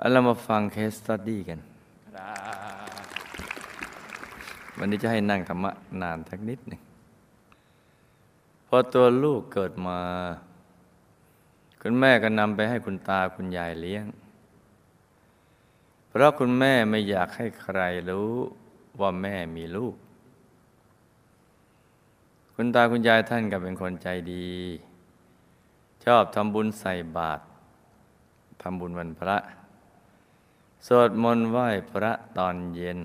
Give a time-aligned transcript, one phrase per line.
[0.00, 1.60] เอาเรามาฟังเคสสตัดดี้กัน
[4.78, 5.72] วันนี้จะให้นั่งธรรมะ
[6.02, 6.80] นานสักนิดหนึ่ง
[8.66, 9.98] พอตัวลูกเกิดมา
[11.82, 14.06] คุณแม่ก็นำไปให้คุณตาคุณยายเลี้ยง
[16.08, 17.80] เพราะคุณแม่ไม่อยากให้ใคร
[18.10, 18.32] รู้
[19.00, 19.94] ว่าแม่มีลูก
[22.54, 24.48] คุณตาคุณยายท่านก็เป็นคนใจดี
[26.04, 27.42] ชอบทำบุญใส่บาตร
[28.62, 29.38] ทำบุญวันพระ
[30.86, 32.98] สวดมนต์ไหว้พระตอนเย็น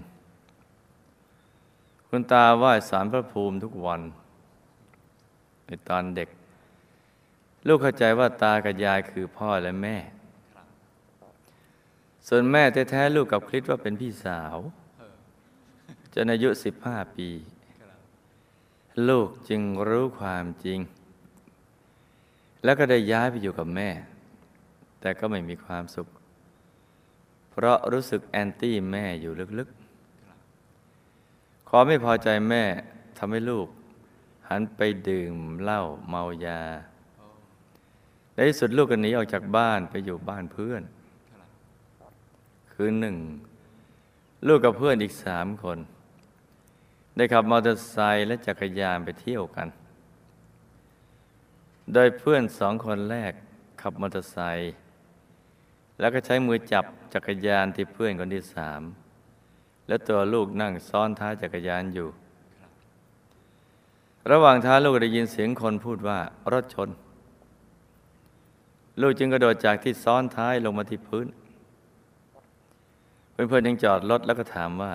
[2.08, 4.02] คุณตาไหว้สารพระภูมิทุกวัน
[5.66, 6.30] ในตอนเด็ก
[7.68, 9.98] ลูกเข้าใจว่าตากับยายคือพ่อและแม่
[12.28, 14.58] ส่วนแม่แท้ๆลูกกับคริสว่าเป็นพี่สาว
[16.14, 17.30] จนอายุสิบห้าปี
[19.10, 20.80] ลูกจึงรู้ความจริง
[22.64, 23.90] แล้วก็ได้ย้ายไปอยู่กับแม่
[25.02, 26.08] แต่ก็ไม่มีความสุข
[27.58, 32.64] เพราะรู้สึกแอนตี้แม่อยู่ลึกๆ ความไม่พอใจแม่
[33.18, 33.68] ทำให้ลูก
[34.50, 36.62] หันไปดื่มเหล้าเมายา
[38.34, 40.84] ในที่สุดลูกก็หนีออกจากบ้านไปอยู่บ้านเพื่อน
[42.74, 43.18] คืนหนึ่ง
[44.48, 45.78] ลูกกับเพื่อนอีกสามคน
[47.16, 49.68] ได้ขับมอเตอร์ไซค์และจักรยานไปเที่ยวกัน
[51.94, 53.32] โดยเพื่อนสองคนแรก
[53.82, 54.74] ขับมอเตอร์ไซค์
[56.00, 58.82] แล้วก็ใช้มือจับจักรยานที่เพื่อนคนที่สาม
[59.88, 62.08] และตัวลูกนั่งซ้อนท้ายจักรยานอยู่
[64.32, 66.20] ระหว่างท้าลูกได้ยินเสียงคนพูดว่า
[66.54, 66.90] รถชน
[69.02, 71.28] ลูกจึงกระโดดจากที่ซ้อนท้ายลงมาที่พื้น
[73.32, 74.94] เพื่อนๆยังจอดรถแล้วก็ถามว่า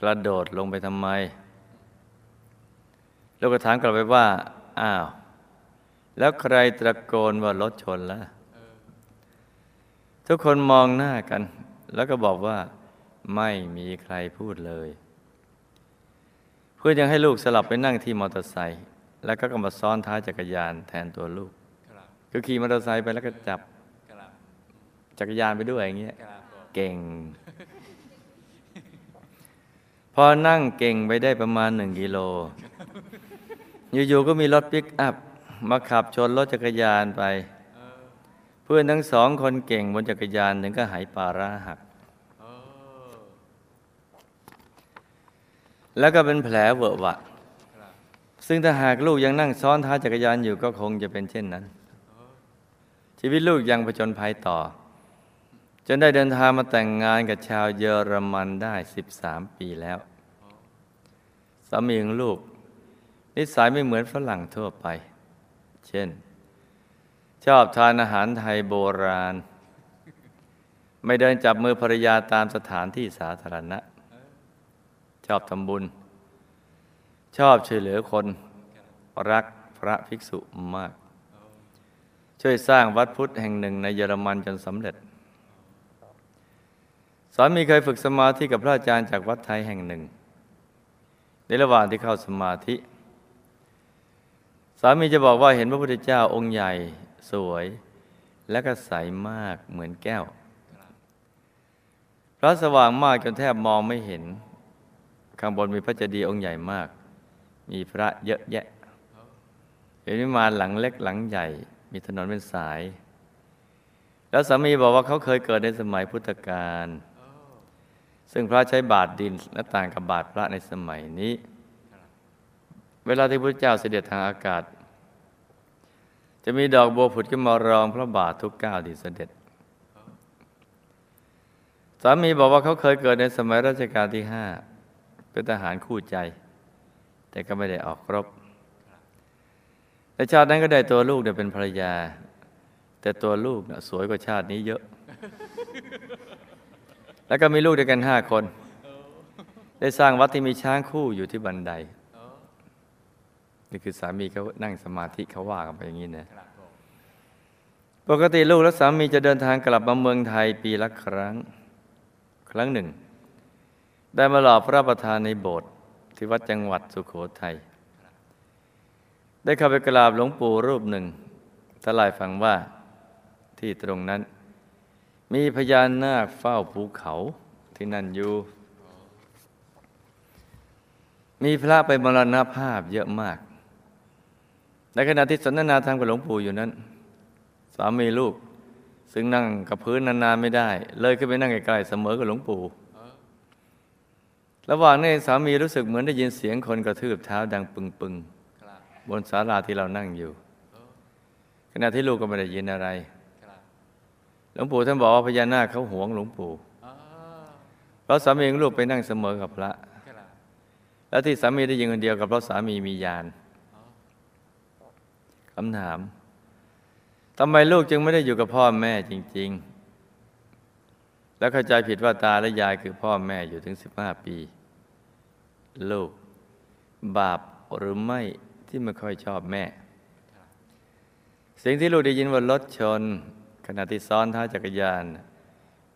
[0.00, 1.08] กระโดดลงไปทำไม
[3.40, 4.26] ลูกก็ถามกลับไปว่า
[4.80, 5.04] อ้าว
[6.18, 8.20] แล้วใครตะโกนว่ารถชนล่ะ
[10.32, 11.42] ทุกคนมองหน้ากัน
[11.94, 12.58] แล้วก็บอกว่า
[13.34, 14.88] ไม่มีใครพูดเลย
[16.76, 18.82] เพื่อยังให้ลูกสลับไปนั่งที่มอเตอร์ไซค์
[19.24, 21.50] แล้วก็กำมาซ้อนท้ายจักรยานแทนตัวลูก
[21.88, 23.60] ครับคือขี่มอเตอร์ไซค์ไปแล้วก็จับ
[25.18, 26.16] จักรยานไปด้วยอย่างเงี้ย
[26.74, 26.96] เก่ง
[30.14, 32.18] พอนั่งเก่งไปได้ประมาณหนึ่งกิโล
[34.08, 35.14] อยู่ๆก็มีรถปิกอัพ
[35.70, 37.24] มาขับชนรถจักรยานไป
[38.72, 41.78] พื่อนทั้งสองคนเก่งบนจักรยานถึงก็หายปลาร้าหัก
[45.98, 47.14] แล้วก็เป็นแผลเวอะหวะ
[48.46, 51.64] ซึ่งถ้าหากลูกยังนั่งซ้อนท้ายจักรยานอยู่ก็คงจะเป็นเช่นนั้น
[53.20, 54.58] ชีวิตลูกยังผจญภัยต่อ
[55.86, 58.74] จนได้เดินทางมาแต่งงานกับชาวเยอรมันได้
[59.16, 59.98] 13 ปีแล้ว
[61.68, 62.38] สามีของลูก
[63.36, 64.86] นิสัยไม่เหมือนฝรั่งทั่วไป
[65.88, 66.10] เช่น
[67.46, 68.74] ชอบทานอาหารไทยโบ
[69.04, 69.34] ราณ
[71.04, 73.78] ไม่เดินจับมือภรรยาตามสถานที่สาธารณะ
[75.26, 75.84] ชอบทำบุญ
[77.38, 78.26] ชอบช่วยเหลือคน
[79.30, 79.44] รัก
[79.78, 80.38] พระภิกษุ
[80.74, 80.92] มาก
[82.40, 84.94] ช่วยสร้างวัดพุทธแห่งหนึ่งในเยอรมันจนสำเร็จ
[87.36, 90.02] สามีเคยฝึกสมาธิกับพระอาจารย์จากวัดไทยแห่งหนึ่ง
[91.46, 92.74] ในระหว่างที่เข้าสมาธิ
[94.80, 96.72] สามีจะบอกว่าเห็นพระพุทธเจ้าองค์ใหญ่
[97.30, 97.64] สวย
[98.50, 98.90] และก็ใส
[99.28, 100.24] มากเหมือนแก้ว
[102.38, 104.22] พระสว่างมากจนแทบมองไม่เห็น
[105.40, 106.88] ข้างบนมีพระเจดีย์องค์ใหญ่มาก
[107.72, 108.66] มีพระเยอะแยะ
[110.02, 111.46] เห็นวิมานหลังเล็กหลังใหญ่
[111.92, 112.80] มีถนนเป็นสาย
[114.30, 116.86] แล้วสามีบอกว่าเขาเคยเกิดในสมัยพุทธกาล
[118.32, 121.32] ซึ่งพระใช้บาทดินและต่างกับบาทพระในสมัยนี้
[123.06, 124.62] เวลาที่พระเจ้าเสด็จทางอากาศ
[126.52, 129.28] จะมีดอกบัวผุดขึ้นมารองพระบาททุกก้าวที่เสด็จ
[132.02, 134.44] สามีบอกว่าเขาเคยเกิดในสมัยรัชกาลที่ห้า
[135.30, 136.16] เป็นทหารคู่ใจ
[137.30, 138.26] แต่ก็ไม่ได้ออกรบ
[140.14, 141.92] แต่ชาตินั้นก็ได้ตัวลูกเนี่ยเป็นภรรยา
[143.02, 144.82] แต่ตัวลูกน่ะสวยกว่าชาตินี้เยอะ
[147.28, 148.44] แล้วก็มีลูกด้วยกันห้าคน
[149.80, 151.72] ได้สร้างวัดที่มีช้างคู่อยู่ที่บันได
[153.70, 156.26] นี่คือสามีเขานั่งสมาธิเขาว่ากันไปอย่างนี้นะ
[158.08, 161.34] ปกติลูกและสามีจะเดินทางกลับมาเมืองไทยปีละครั้ง
[162.50, 162.88] ครั้งหนึ่ง
[164.16, 165.70] ได้มาหล่อพระประธานในโบสถ์
[166.16, 167.54] ที่วัดจังหวัดสุขโขทัย
[169.44, 171.04] ได้เข้าไปกราบหลวงปู่รูปหนึ่ง
[171.84, 172.54] ทลายฟังว่า
[173.58, 174.20] ที่ตรงนั้น
[175.32, 177.12] มีพญานาคเฝ้าภูเขา
[177.76, 178.32] ที่นั่นอยู่
[181.44, 183.38] มีพระไปมรณภาพเยอะมาก
[184.94, 186.70] ในขณะที่สนทนาธรรมกับหลวงปู่อยู่นั้น
[187.76, 188.34] สามีลูก
[189.12, 190.68] ซึ่งนั่งกับพื้นนานๆไม่ได้
[191.00, 192.60] เลยขึ้นไปนั่งใกล้ๆเสมอกับหลวงปู่
[194.70, 200.30] ระหว่างนั้นสามีรู้สึกเหมือนได้ยินเสียงคนกระทืบเท้าดังปึงๆบนศาลาที่เรานั่งอยู่
[201.72, 202.88] ขณะที่ลูกก็ไม่ได้ยินอะไร
[204.54, 206.50] หลวงปู่ท่านบอกว่าพญานาคเขาหวงหลวงปู่
[208.04, 209.70] เพราะสามีลูกไปนั่งเสมอกับพระ
[211.10, 215.98] แล้วที่สามีได้ยินคนเดียวกับเพราะสามีมียานคำถาม
[217.38, 224.36] ทำไมลูกจึงไม่ได้อยู่กับพ่อแม่จริง ๆ แล้วเข้าใจผิดว่าตาและยายคือพ่อแม่อยู่ถึงสิบห้าปี
[225.90, 226.10] ลูก
[227.16, 227.40] บาป
[227.76, 228.20] หรือไม่
[228.68, 229.64] ที่ไม่ค่อยชอบแม่
[231.64, 233.02] สิ่งที่ลูกได้ยินว่ารถชน
[233.66, 235.04] ขณะที่ซ้อนท้ายจักรยาน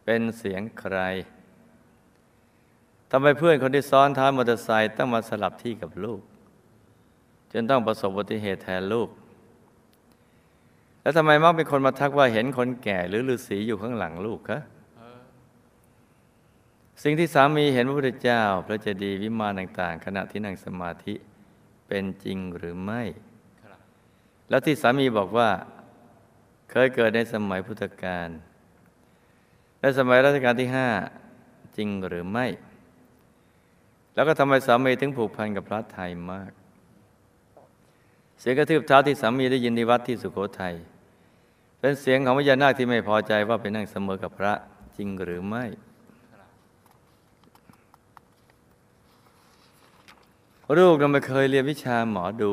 [0.05, 0.97] เป็นเสียงใคร
[3.11, 6.21] ทำไมเพื่อนคนที่ซ้อนท้ายมอเตอร์ไซค์ต้องมาสลับที่กับลูก
[7.53, 9.09] จนต้องประสบอุบัติเหตุแทนลูก
[11.05, 14.61] แล้วทำไมมักเป็นคนมาทักว่าเห็นคนแก่หรือฤาษีอยู่ข้างหลังลูกคะ
[17.03, 21.15] สิ่งที่สามีเห็นพระพุทธเจ้า พระเจดีย์วิมานต่างๆ ขณะที่นั่งสมาธิ
[21.89, 23.03] เป็นจริงหรือไม่
[24.49, 25.51] แล้วที่สามีบอกว่า
[26.71, 28.29] เคยเกิดในสมัยพุทธกาล
[29.81, 30.89] และสมัยรัชกาลที่ห้า
[31.77, 32.47] จริงหรือไม่
[34.15, 36.51] แล้วก็ทำไมสามีถึงผูกพันกับพระไทยมาก
[38.39, 40.75] เสียงกระทืบเท้าที่สามีได้ยินในวัดที่สุโขทัย
[41.85, 44.53] เป็นเสียงของพญานาคที่ไม่พอใจว่าไปนั่งเสมอกับพระ
[44.97, 45.65] จริงหรือไม่
[50.79, 52.51] ลูกเราไม่เคยเรียนวิชาหมอดู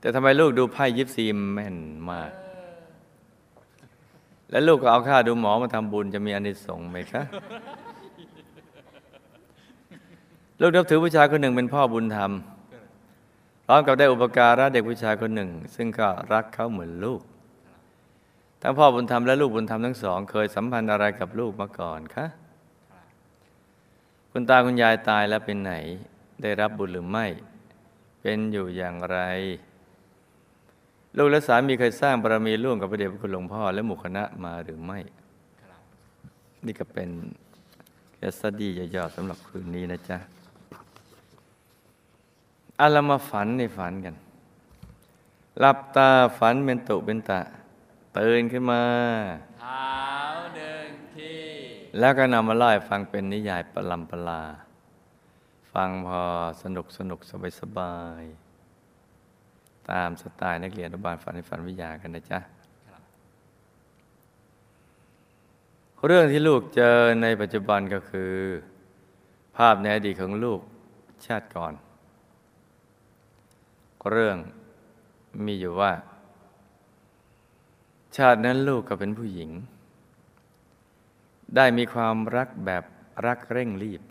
[0.00, 1.76] แต่ทำไมลูกดูไพ่ยิปซีแม่น
[2.10, 2.30] มาก
[4.50, 7.22] แล้วลูกก็เอาค่าดูหมอมาทำบุญจะมีอานิสงส์ไหมคะ
[10.60, 12.32] ลูกนับถือผู้ชายคนหนึ่งเป็นพ่อบุญธรรม
[13.66, 17.22] พร้อมกับได้อุปการะเด็กผู้ชายคนหนึ่ง ซึ่งก็รักเขาเหมือนลูก
[18.62, 22.26] ทั้งพ่อบุญธรรมและลูกบุญธรรมทั้งสอง เคยสัมพันธ์อะไรกับลูกมาก่อนคะ
[24.30, 25.72] คุณตาคุณยายตายแล้วเป็นไหน
[26.42, 27.26] ได้รับบุญหรือไม่
[28.20, 29.18] เป็นอยู่อย่างไร
[31.16, 34.98] ลูกและสามีเคยสร้างบารมีร่วมกับพระเดชพระคุณหลวงพ่อ และหมู่คณะมาหรือไม่
[36.64, 37.10] นี่ก็เป็น
[38.16, 40.18] แค่สดีย่อๆสำหรับคืนนี้นะจ๊ะ
[42.78, 44.14] อาเรามาฝันในฝันกัน
[45.58, 47.40] หลับตาฝันเป็นตุเป็นตะ
[48.18, 48.84] ตื่นขึ้นมา
[49.60, 49.88] เท้า
[50.56, 51.40] หนึ่งที่
[51.98, 54.42] แล้วก็นำมาเล่าให้ฟังเป็นนิยายประลำประลา
[55.72, 56.22] ฟังพอ
[56.62, 62.40] สนุกสนุกสบายสบายๆตามสไตล์นักเรียนอนุบาลฝันในฝันวิทยากันนะจ๊ะ
[66.06, 68.34] เรื่องที่ลูกเจอในปัจจุบันก็คือ
[69.56, 70.60] ภาพในอดีตของลูก
[71.26, 71.74] ชาติก่อน
[74.10, 74.36] เรื่อง
[75.46, 75.92] มีอยู่ว่า
[78.16, 79.50] ชาตินั้นลูกก็เป็นผู้หญิง
[81.56, 82.84] ได้มีความรักแบบ
[83.26, 84.02] รักเร่งรีบ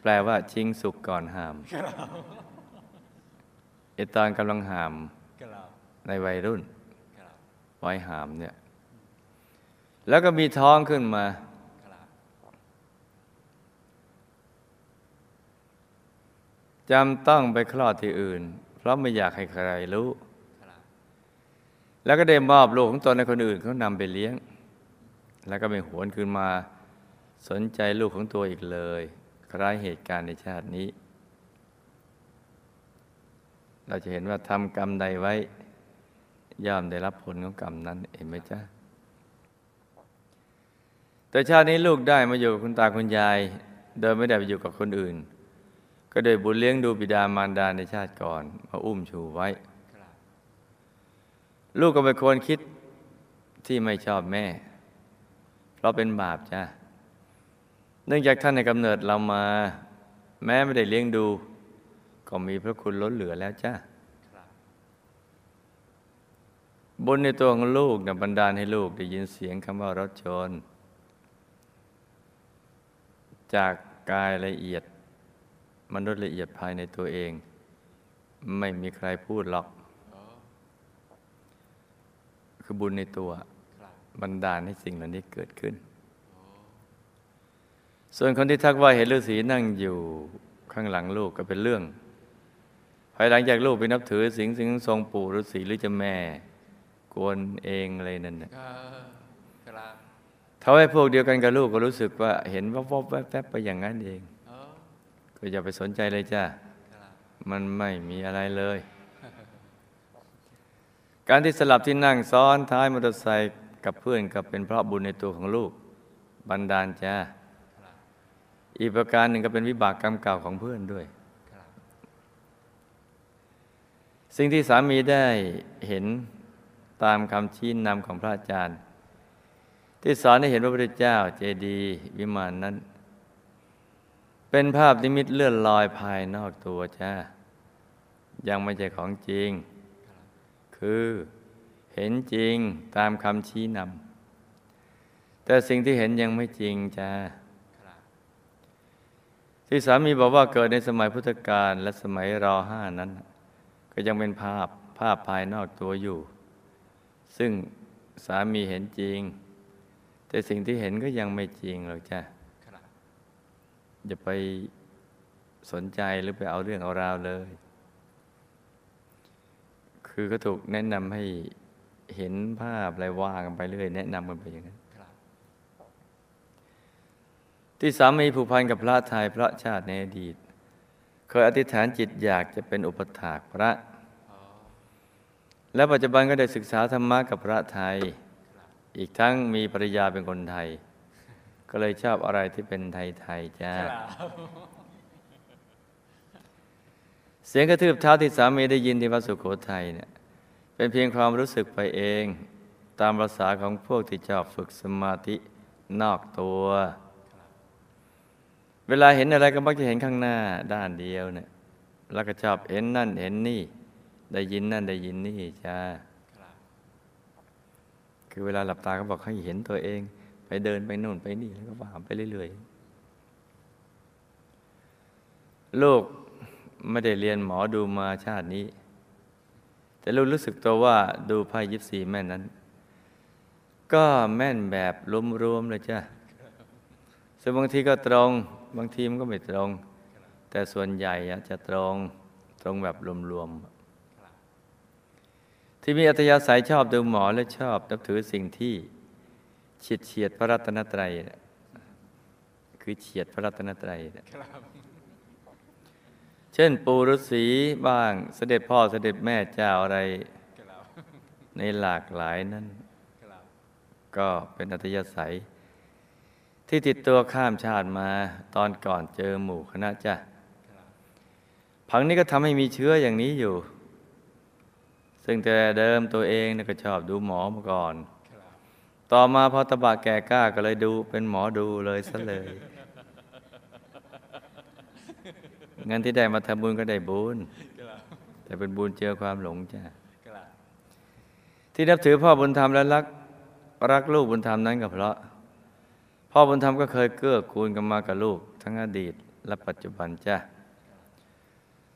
[0.00, 1.56] แปลว่าชิงสุกก่อนหาม
[3.94, 4.92] ไอตอนกำลังหาม
[6.06, 6.60] ในวัยรุ่น
[7.86, 8.54] วัยหามเนี่ย
[10.08, 11.24] แล้วก็มีท้องขึ้นมา
[16.90, 18.42] จำต้องไปคลอดที่อื่น
[18.78, 20.08] เพราะไม่อยากให้ใครรู้
[22.04, 24.34] แล้วก็ได้มอบลูกของตนให้คนอื่นเขานำไปเลี้ยง
[25.48, 26.48] แล้วก็ไม่หวนคืนมา
[27.48, 29.02] สนใจลูกของตัวอีกเลย
[29.52, 30.86] คล้ายเหตุการณ์ในชาตินี้
[33.88, 35.34] เราจะเห็นว่าทำกรรมใดไว้
[36.66, 38.58] ย่อมได้รับผลของกรรมนั้นเห็นไหมจ๊ะ
[41.30, 43.38] แต่ชาตินี้ลูกได้มาอยู่กับคุณตาคุณยาย
[44.00, 45.14] โดยไม่ได้ไปอยู่กับคนอื่น
[46.12, 49.48] ก็โดยบุญเลี้ยงดูบิดามารดาในชาติก่อนมาอุ้มชูไว้
[51.80, 52.58] ลูกก็เป็นคนคิด
[53.66, 54.44] ที่ไม่ชอบแม่
[55.76, 56.62] เพราะเป็นบาปจ้ะ
[58.06, 59.44] เนื่องจากท่านในกำเนิดเรามา
[60.44, 61.26] แม้ไม่ได้เลี้ยงดู
[62.28, 63.72] ก็มีพระคุณล้นเหลือแล้วจ้ะ
[67.04, 70.50] บบุญในตัวของลูกนะบันดาลให้ลูกได้ยินเสียงคำว่ารถชน
[73.54, 73.72] จาก
[74.10, 74.82] กายละเอียด
[75.94, 77.30] มนุษย์ละเอียดภายในตัวเอง
[78.58, 79.66] ไม่มีใครพูดหรอก
[82.70, 83.30] คือบุญในตัว
[83.80, 85.74] กลับบันดาลให้สิ่งเหล่านี้เกิดขึ้น
[88.16, 89.96] ส่วนคนที่ทักว่าเห็นฤาษีนั่งอยู่
[90.72, 91.82] ข้างหลังลูกก็เป็นเรื่อง
[93.16, 96.14] ภายหลังจากลูกไปนับถือสิงสิงทรงปู่ฤาษีหรือเจะแม่
[97.14, 98.68] กวนเองอะไรนั่นน่ะก็
[99.66, 99.94] กลับ
[100.62, 104.56] ทำให้พวกเดียวกันกับลูกก็รู้สึกว่าเห็นวับวับแวบแวบไปอย่างนั้นเองโอ้
[105.36, 106.44] ก็อย่าไปสนใจเลยจ้า
[106.94, 107.12] กลับ
[107.50, 108.80] มันไม่มีอะไรเลย
[111.28, 113.52] การที่สลับที่นั่งซ้อนท้ายมอเตอร์ไซค์
[113.84, 115.70] กับเพื่อนก็เป็นเพราะบุญในตัวของลูก
[116.48, 117.14] บันดาลจ้า
[118.78, 121.04] อีกประการหนึ่งก็เป็นวิบากกรรมเก่าของเพื่อนด้วย
[124.36, 125.26] สิ่งที่สามีได้
[125.88, 126.04] เห็น
[127.04, 128.78] ตามคำชี้นำของพระอาจารย์
[130.02, 132.74] ที่สอนให้เห็นพระพุทธเจ้าเจดีย์วิมานนั้น
[134.50, 137.12] เป็นภาพนิมิตเลื่อนลอยภายนอกตัวจ้า
[138.48, 139.50] ยังไม่ใช่ของจริง
[140.78, 141.04] คือ
[141.94, 142.56] เห็นจริง
[142.96, 147.10] ตามคำชี้นำแต่สิ่งที่เห็นยังไม่จริงจ้า
[149.68, 153.10] ที่สามีบอกว่าเกิดในสมัยพุทธกาลและสมัยรอห้านั้น
[153.92, 154.68] ก็ยังเป็นภาพ
[154.98, 156.18] ภาพภายนอกตัวอยู่
[157.36, 157.50] ซึ่ง
[158.26, 159.20] สามีเห็นจริง
[160.28, 162.20] แต่สิ่งที่เห็นก็ยังไม่จริงหรอกจ้ะ
[164.06, 164.28] อย่าไป
[165.72, 167.48] สนใจหรือไปเอาเรื่องเอาราวเลย
[170.20, 171.24] คือก็ถูกแนะนำให้
[172.16, 175.10] เห็นภาพอะไรว่ากันไปเรื่อย แนะนำกันไปอย่างนั้นครับ
[177.80, 180.36] ที่สามีผูกพันกับพระไทยพระชาติในอดีต
[181.28, 183.70] เคยอธิษฐานจิตอยากจะเป็นอุปถากพระ
[184.30, 184.40] อ๋อ
[185.74, 187.96] และปัจจุบันก็ได้ศึกษาธรรมะกับพระไทย
[188.56, 190.68] ครับอีกทั้งมีภรรยาเป็นคนไทย
[191.70, 193.74] ก็เลยชอบอะไรที่เป็นไทย ๆ จ้า
[194.18, 194.30] ครับ
[197.48, 200.08] เสียงกระทืบเท้าที่สามีได้ยินที่วัดสุโขทัยเนี่ย
[200.74, 202.24] เป็นเพียงความรู้สึกไปเอง
[203.00, 205.36] ตามภาษาของพวกที่ชอบฝึกสมาธิ
[206.02, 206.62] นอกตัว
[208.88, 210.36] เวลาเห็นอะไรก็มักจะเห็นข้างหน้า
[210.72, 211.48] ด้านเดียวเนี่ย
[212.14, 213.60] แล้วก็ชอบเห็นนั่นเห็นนี่
[214.32, 215.76] ได้ยินนั่นได้ยินนี่จ้า
[218.30, 220.00] คือเวลาหลับตาก็บอกให้เห็นตัวเอง
[220.46, 226.04] ไปเดินไปโน่นไปนี่แล้วก็ว่าไปเรื่อยๆลูก
[226.90, 228.66] ไม่ได้เรียนหมอดูมาชาตินี้
[230.00, 230.96] แต่ลูกรู้สึกตัวว่า
[231.30, 232.42] ดูไพ่ยิปซีแม่นนั้น
[233.92, 234.06] ก็
[234.36, 234.94] แม่นแบบ
[235.42, 235.98] รวมๆเลยจ้ะ
[237.40, 238.30] ซึ่งบางทีก็ตรง
[238.76, 239.68] บางทีมันก็ไม่ตรง
[240.50, 241.14] แต่ส่วนใหญ่
[241.48, 241.94] จะตรง
[242.62, 242.96] ตรงแบบ
[243.30, 243.78] รวมๆ
[245.82, 248.74] ที่มีอัธยาศัยชอบดูหมอและชอบนับถือสิ่งที่
[249.80, 251.12] เฉียดเฉียดพระรัตนตรัย
[252.82, 254.00] คือเฉียดพระรัตนตรัย
[254.32, 254.77] ครับ
[256.60, 257.44] ช่นปู่ฤาษี
[257.86, 260.72] บ้างเสด็จพ่อเสด็จแม่เจ้าอะไรร
[261.56, 262.66] ในหลากหลายนั้น
[264.16, 265.32] ก็เป็นอัธยาศัย
[266.68, 268.10] ที่ติดตัวข้ามชาติมา
[268.54, 270.14] ตอนก่อนเจอหมู่คณะจ้ะ
[271.90, 273.54] ครังนี้ก็ทำให้มีเชื้ออย่างนี้อยู่
[275.24, 277.94] ซึ่งแต่เดิมตัวเองนะก็ชอบดูหมอมาก่อน
[279.12, 282.48] ต่อมาพอตบะแก่กล้าก็เลยดูเป็นหมอดูเลยซะเลย
[285.88, 287.36] เงินที่ได้มาทำบุญก็ได้บุญ
[287.80, 288.00] ครับ
[288.44, 289.80] แต่เป็นบุญเจอความหลงจ้ะ
[290.26, 290.46] ครับ
[291.74, 293.04] ที่นับถือพ่อบุญธรรมและรัก
[293.92, 295.16] รักลูกบุญธรรมนั้นก็เพราะ
[296.32, 299.14] พ่อบุญธรรมก็เคยเกื้อกูลกันมากับลูก ทั้งอดีต
[299.46, 300.36] และปัจจุบันจ้ะ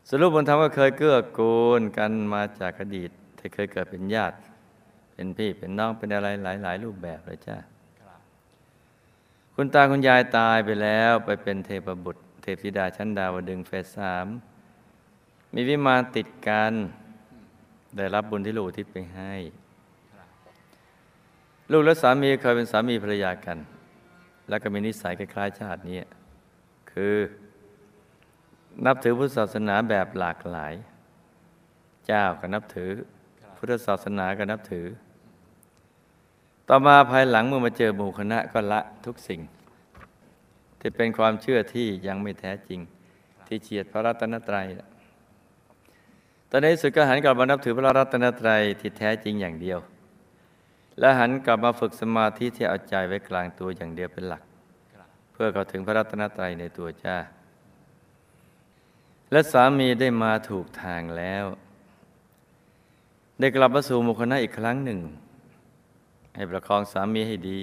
[0.08, 4.36] สวนรุปบุญธรรมก็เคยเกื้อกูลกันมาจากอดีตที่เคยเกิดเป็นญาติ
[5.14, 6.28] เป็นพี่เป็นน้องเป็นอะไร
[6.62, 7.56] หลายๆรูปแบบเลยจ้ะ
[8.00, 8.20] ครับ
[9.54, 14.26] คุณตาคุณยายตายไปแล้วไปเป็นเทพบุตร เทพธิดาชั้นดาวดึงเฟสสาม
[15.54, 16.72] มีวิมานติดกัน
[17.96, 19.32] ได้รับบุญที่ลูกทิศไปให้
[21.70, 23.58] ลูกและสามีเคยเป็นสามีภรรยากัน
[24.48, 25.98] แล้วก็มีนิสัยคล้ายๆชาตินี้
[26.90, 27.16] คือ
[28.86, 30.74] นับถือพุทธศาสนาแบบหลากหลาย
[32.06, 32.90] เจ้าก็นับถือ
[33.56, 34.86] พุทธศาสนาก็นับถือ
[36.68, 39.40] ต่อมาภายหลังเมื่อมาเจอหมู่คณะก็ละทุกสิ่ง
[40.82, 42.80] ที่เป็นความเชื่อที่ยังไม่แท้จริง
[43.46, 44.66] ที่เฉียดพระรัตนตรัย
[46.50, 49.78] ตอนนี้สุดก็หันกลับมานับถือพระรัตนตรัยที่แท้จริงอย่างเดียว
[50.98, 54.42] และหันกลับมาฝึกสมาธิที่เอาใจไว้กลางตัวอย่างเดียวเป็นหลัก
[55.32, 57.16] เพื่อเข้าถึงพระรัตนตรัยในตัวจ้า
[59.32, 61.44] และสามีได้มาถูกทางแล้ว
[63.38, 65.00] ได้กลับมาสู่มุคณะอีกครั้งหนึ่ง
[66.34, 67.62] ให้ประคองสามีให้ดี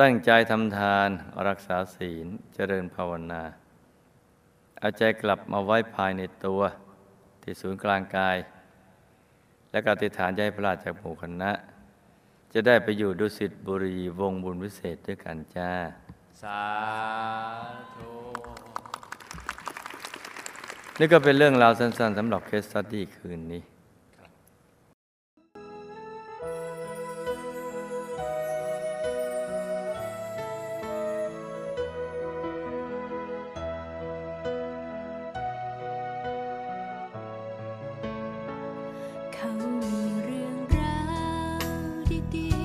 [0.00, 1.08] ตั้งใจทำทาน
[1.48, 3.42] รักษาศีลเจริญภาวนา
[4.78, 6.60] เอาใจกลับมาไว้ภายในตัว
[7.42, 8.36] ที่ศูนย์กลางกาย
[9.70, 11.52] และกอธิษฐานจะให้พระราชจากหมู่คณะ
[12.52, 15.70] จะได้ไปอยู่ดุสิตบุรีวงบุญวิเศษด้วยกันจ้า
[16.42, 16.62] สา
[17.94, 18.12] ธุ
[20.98, 23.62] นี่ก็เป็นเรื่องราวสั้นๆสำหรับเคสสตดี้คืนนี้
[39.42, 41.00] เขามีเรื่องรา
[41.56, 42.59] วดี